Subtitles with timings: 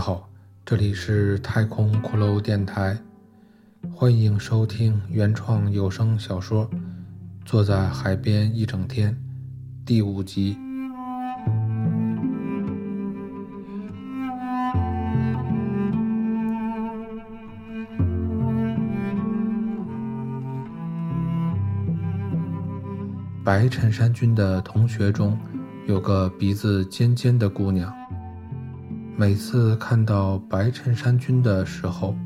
[0.00, 0.30] 好，
[0.64, 2.96] 这里是太空骷髅电台，
[3.94, 6.66] 欢迎收听原创有声小说
[7.44, 9.12] 《坐在海边一整天》
[9.84, 10.56] 第五集。
[23.44, 25.38] 白衬衫君的同学中，
[25.86, 27.99] 有个鼻子尖尖的姑娘。
[29.20, 32.16] 每次看到白衬衫君的时候，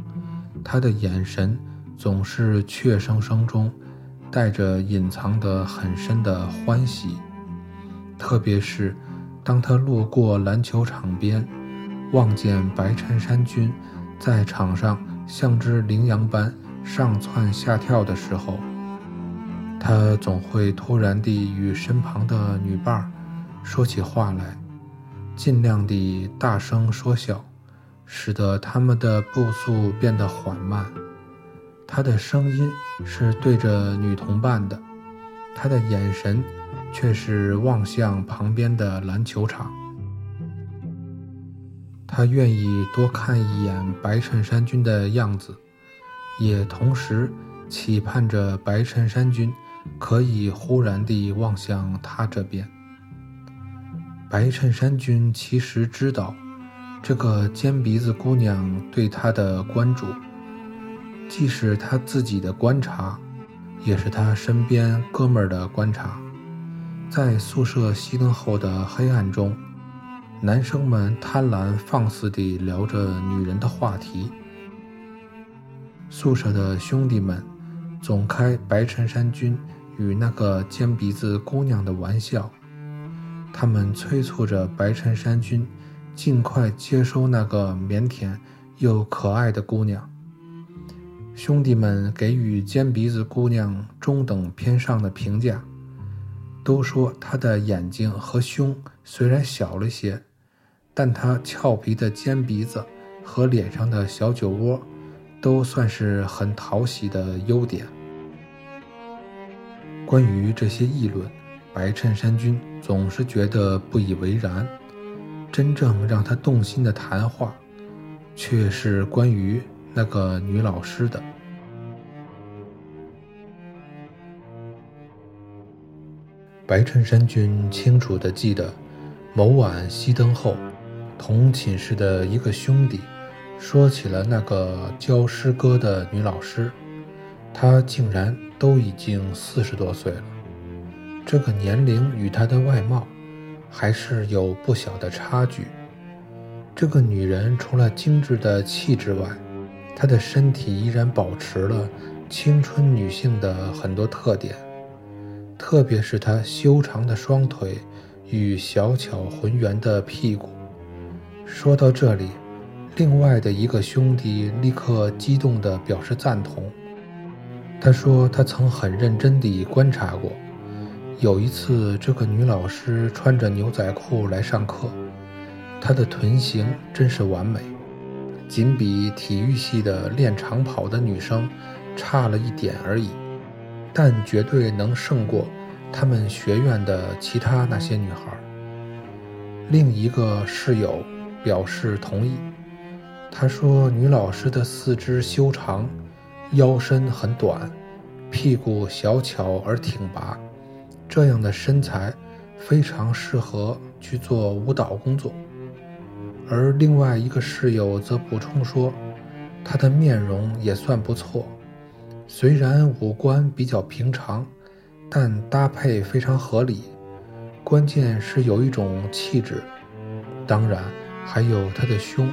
[0.63, 1.59] 他的眼神
[1.97, 3.69] 总是怯生生中
[4.31, 7.19] 带着隐藏的很深的欢喜。
[8.17, 8.95] 特别是
[9.43, 11.45] 当他路过篮球场边，
[12.13, 13.73] 望见白衬衫君
[14.21, 18.61] 在场上像只羚羊般上蹿下跳的时候。
[19.81, 23.11] 他总会突然地与身旁的女伴儿
[23.65, 24.57] 说起话来，
[25.37, 27.45] 尽量地大声说笑，
[28.07, 30.87] 使得他们的步速变得缓慢。
[31.87, 32.71] 他的声音
[33.05, 34.81] 是对着女同伴的，
[35.55, 36.43] 他的眼神
[36.93, 39.71] 却是望向旁边的篮球场。
[42.07, 45.57] 他愿意多看一眼白衬衫君的样子，
[46.41, 47.33] 也同时
[47.69, 49.53] 期盼着白衬衫君。
[49.99, 52.67] 可以忽然地望向他这边。
[54.35, 56.35] 白衬衫君其实知道，
[57.01, 60.07] 这个尖鼻子姑娘对他的关注，
[61.29, 63.17] 既是他自己的观察，
[63.85, 66.21] 也是他身边哥们儿的观察。
[67.09, 69.57] 在宿舍熄灯后的黑暗中，
[70.41, 74.33] 男生们贪婪放肆地聊着女人的话题。
[76.11, 77.41] 宿舍的兄弟们
[78.03, 79.57] 总开白衬衫君。
[79.97, 82.51] 与那个尖鼻子姑娘的玩笑，
[83.57, 85.65] 他们催促着白衬衫君
[86.17, 88.37] 尽快接收那个腼腆
[88.79, 90.11] 又可爱的姑娘。
[91.37, 95.63] 兄弟们给予尖鼻子姑娘中等偏上的评价，
[96.65, 100.21] 都说她的眼睛和胸虽然小了些，
[100.93, 102.85] 但她俏皮的尖鼻子
[103.25, 104.83] 和脸上的小酒窝，
[105.41, 107.87] 都算是很讨喜的优点。
[110.05, 111.29] 关于这些议论，
[111.75, 114.67] 白衬衫君总是觉得不以为然。
[115.51, 117.53] 真正让他动心的谈话，
[118.37, 119.61] 却是关于
[119.93, 121.21] 那个女老师的。
[126.65, 128.73] 白衬衫君清楚地记得，
[129.35, 130.57] 某晚熄灯后，
[131.19, 133.01] 同寝室的一个兄弟
[133.59, 136.71] 说起了那个教诗歌的女老师，
[137.53, 138.37] 她竟然。
[138.57, 140.23] 都已经四十多岁了，
[141.27, 143.07] 这个年龄与她的外貌
[143.71, 145.65] 还是有不小的差距。
[146.75, 149.29] 这个女人除了精致的气质外，
[149.97, 151.89] 她的身体依然保持了
[152.29, 154.55] 青春女性的很多特点，
[155.57, 157.79] 特别是她修长的双腿
[158.29, 160.51] 与小巧浑圆的屁股。
[161.47, 162.29] 说到这里，
[162.97, 166.65] 另外的一个兄弟立刻激动地表示赞同。
[167.81, 170.33] 他说：“他曾很认真地观察过，
[171.21, 174.89] 有一次，这个女老师穿着牛仔裤来上课，
[175.81, 177.61] 她的臀型真是完美，
[178.49, 181.49] 仅比体育系的练长跑的女生
[181.97, 183.11] 差了一点而已，
[183.93, 185.47] 但绝对能胜过
[185.93, 188.37] 他们学院的其他那些女孩。”
[189.71, 191.03] 另一个室友
[191.43, 192.37] 表示同意，
[193.31, 195.89] 他说：“女老师的四肢修长。”
[196.53, 197.69] 腰身很短，
[198.31, 200.39] 屁股小巧而挺拔，
[201.09, 202.13] 这样的身材
[202.59, 205.33] 非常适合去做舞蹈工作。
[206.49, 208.93] 而另外一个室友则补充说，
[209.65, 211.47] 她的面容也算不错，
[212.27, 214.47] 虽然五官比较平常，
[215.11, 216.83] 但搭配非常合理。
[217.63, 219.63] 关键是有一种气质，
[220.47, 220.83] 当然
[221.25, 222.29] 还有她的胸，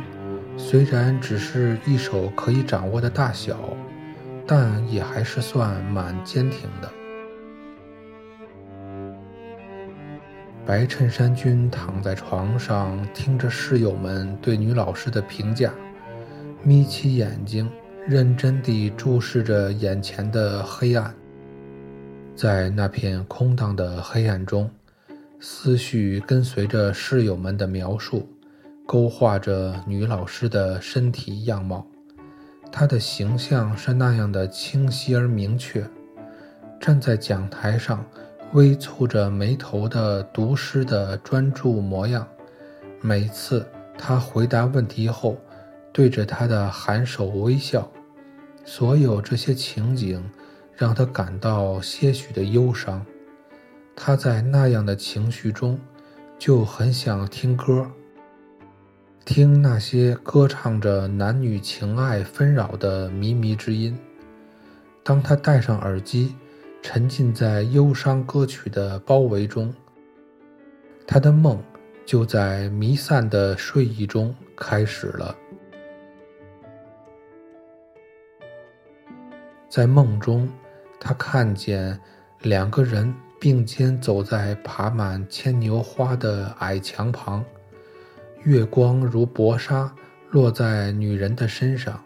[0.57, 3.57] 虽然只是一手可以掌握的大小。
[4.47, 6.91] 但也还是算蛮坚挺的。
[10.71, 15.73] 白衬衫君躺在床上，听着室友们对女老师的评价，
[16.63, 17.69] 眯起眼睛，
[18.07, 21.13] 认真地注视着眼前的黑暗。
[22.38, 24.71] 在那片空荡的黑暗中，
[25.41, 28.25] 思绪跟随着室友们的描述，
[28.88, 31.85] 勾画着女老师的身体样貌。
[32.71, 35.85] 她的形象是那样的清晰而明确，
[36.79, 38.06] 站在讲台上，
[38.53, 42.27] 微蹙着眉头的读诗的专注模样。
[43.00, 43.65] 每次
[43.98, 45.38] 他回答问题后，
[45.94, 47.89] 对着他的颔首微笑。
[48.65, 50.24] 所有这些情景
[50.75, 53.06] 让他感到些许的忧伤。
[53.95, 55.80] 他在那样的情绪中，
[56.38, 57.89] 就很想听歌，
[59.24, 63.97] 听那些歌唱着男女情爱纷扰的靡靡之音。
[65.04, 66.36] 当他戴上耳机，
[66.81, 69.74] 沉浸在忧伤歌曲的包围中，
[71.07, 71.62] 他的梦
[72.06, 75.36] 就在弥散的睡意中开始了。
[79.69, 80.50] 在梦中，
[81.00, 81.98] 他看见
[82.42, 87.45] 两个人并肩走在爬满牵牛花的矮墙旁，
[88.44, 89.89] 月光如薄纱
[90.30, 92.04] 落在女人的身上，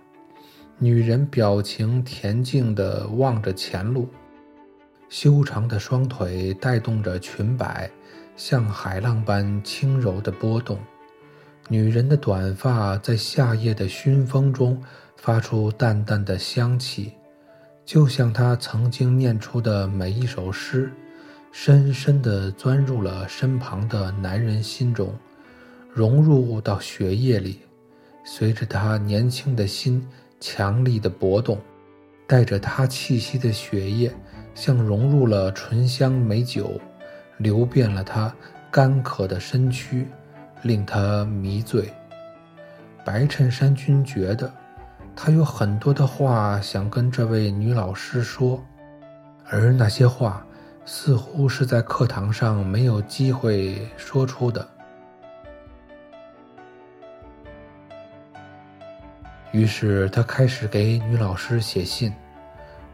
[0.77, 4.07] 女人表情恬静地望着前路。
[5.17, 7.89] 修长的双腿带动着裙摆，
[8.35, 10.77] 像海浪般轻柔的波动。
[11.69, 14.83] 女人的短发在夏夜的熏风中
[15.15, 17.13] 发出淡淡的香气，
[17.85, 20.91] 就像她曾经念出的每一首诗，
[21.49, 25.17] 深深地钻入了身旁的男人心中，
[25.93, 27.61] 融入到血液里，
[28.25, 30.05] 随着他年轻的心
[30.41, 31.57] 强力的搏动，
[32.27, 34.13] 带着他气息的血液。
[34.55, 36.79] 像融入了醇香美酒，
[37.37, 38.33] 流遍了他
[38.71, 40.07] 干渴的身躯，
[40.63, 41.93] 令他迷醉。
[43.03, 44.51] 白衬衫君觉得，
[45.15, 48.63] 他有很多的话想跟这位女老师说，
[49.45, 50.43] 而那些话
[50.85, 54.67] 似乎是在课堂上没有机会说出的。
[59.51, 62.11] 于是他开始给女老师写信。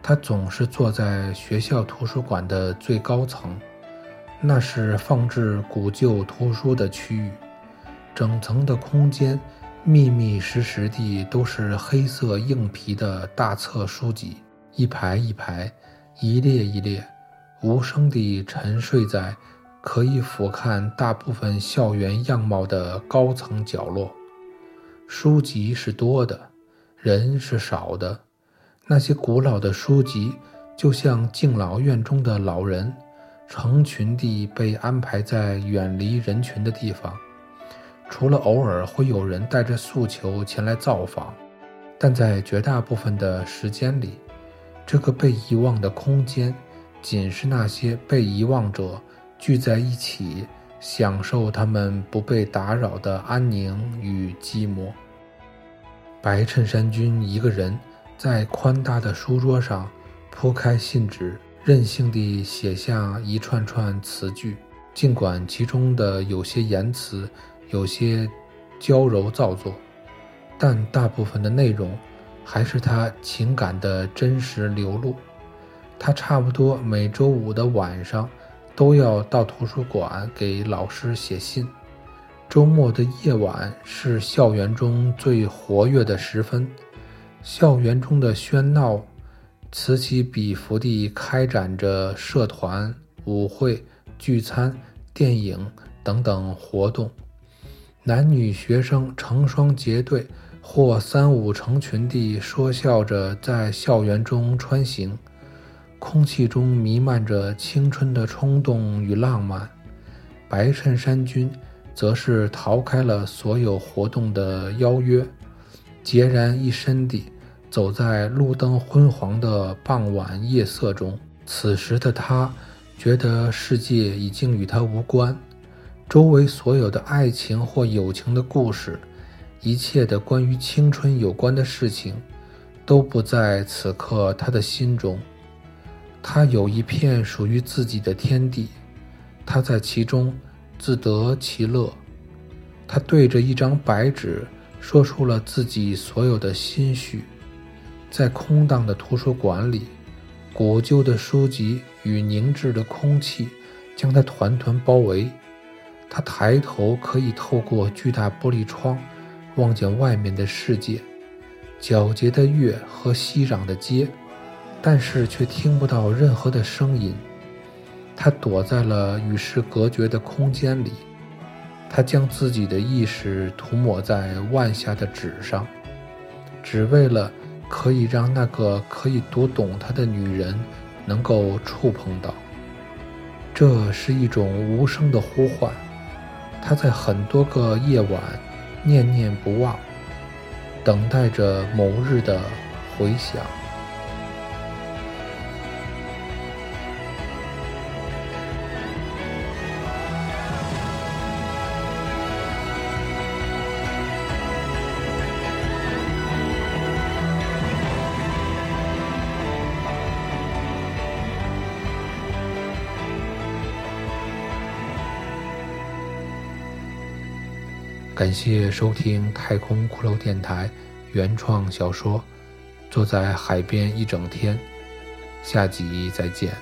[0.03, 3.59] 他总是坐在学校图书馆的最高层，
[4.41, 7.31] 那是放置古旧图书的区域。
[8.13, 9.39] 整层的空间，
[9.83, 14.37] 密密实实地都是黑色硬皮的大册书籍，
[14.75, 15.71] 一排一排，
[16.19, 17.05] 一列一列，
[17.61, 19.35] 无声地沉睡在
[19.81, 24.11] 可以俯瞰大部分校园样貌的高层角落。
[25.07, 26.49] 书籍是多的，
[26.97, 28.19] 人是少的。
[28.91, 30.33] 那些古老的书籍，
[30.75, 32.93] 就像敬老院中的老人，
[33.47, 37.13] 成群地被安排在远离人群的地方。
[38.09, 41.33] 除了偶尔会有人带着诉求前来造访，
[41.97, 44.19] 但在绝大部分的时间里，
[44.85, 46.53] 这个被遗忘的空间，
[47.01, 49.01] 仅是那些被遗忘者
[49.39, 50.45] 聚在一起，
[50.81, 54.91] 享受他们不被打扰的安宁与寂寞。
[56.21, 57.79] 白衬衫君一个人。
[58.21, 59.89] 在宽大的书桌上
[60.29, 64.57] 铺开信纸，任性地写下一串串词句。
[64.93, 67.27] 尽管其中的有些言辞
[67.71, 68.29] 有些
[68.79, 69.73] 娇柔造作，
[70.59, 71.97] 但大部分的内容
[72.45, 75.15] 还是他情感的真实流露。
[75.97, 78.29] 他差不多每周五的晚上
[78.75, 81.67] 都要到图书馆给老师写信。
[82.47, 86.69] 周末的夜晚是校园中最活跃的时分。
[87.43, 89.03] 校园中的喧闹，
[89.71, 92.93] 此起彼伏地开展着社团、
[93.25, 93.83] 舞会、
[94.19, 94.75] 聚餐、
[95.13, 95.65] 电影
[96.03, 97.09] 等等活动。
[98.03, 100.25] 男女学生成双结对
[100.61, 105.17] 或三五成群地说笑着在校园中穿行，
[105.97, 109.67] 空气中弥漫着青春的冲动与浪漫。
[110.47, 111.49] 白衬衫君
[111.95, 115.25] 则是逃开了所有活动的邀约。
[116.03, 117.25] 孑然一身地
[117.69, 122.53] 走在路灯昏黄的傍晚夜色中，此时的他
[122.97, 125.37] 觉得世界已经与他无关，
[126.09, 128.99] 周围所有的爱情或友情的故事，
[129.61, 132.15] 一切的关于青春有关的事情，
[132.85, 135.19] 都不在此刻他的心中。
[136.23, 138.67] 他有一片属于自己的天地，
[139.45, 140.33] 他在其中
[140.77, 141.91] 自得其乐。
[142.87, 144.45] 他对着一张白纸。
[144.81, 147.23] 说出了自己所有的心绪，
[148.09, 149.83] 在空荡的图书馆里，
[150.51, 153.47] 古旧的书籍与凝滞的空气
[153.95, 155.29] 将他团团包围。
[156.09, 158.97] 他抬头可以透过巨大玻璃窗
[159.55, 160.99] 望见外面的世界，
[161.79, 164.05] 皎洁的月和熙攘的街，
[164.81, 167.15] 但是却听不到任何的声音。
[168.13, 170.91] 他躲在了与世隔绝的空间里。
[171.93, 175.67] 他将自己的意识涂抹在腕下的纸上，
[176.63, 177.29] 只为了
[177.67, 180.57] 可以让那个可以读懂他的女人
[181.05, 182.33] 能够触碰到。
[183.53, 185.69] 这是一种无声的呼唤。
[186.63, 188.21] 他在很多个夜晚
[188.83, 189.75] 念念不忘，
[190.85, 192.39] 等待着某日的
[192.97, 193.41] 回响。
[218.21, 220.69] 感谢收听太空骷髅电台
[221.11, 222.19] 原创小说
[222.91, 224.55] 《坐在海边一整天》，
[225.43, 226.53] 下集再见。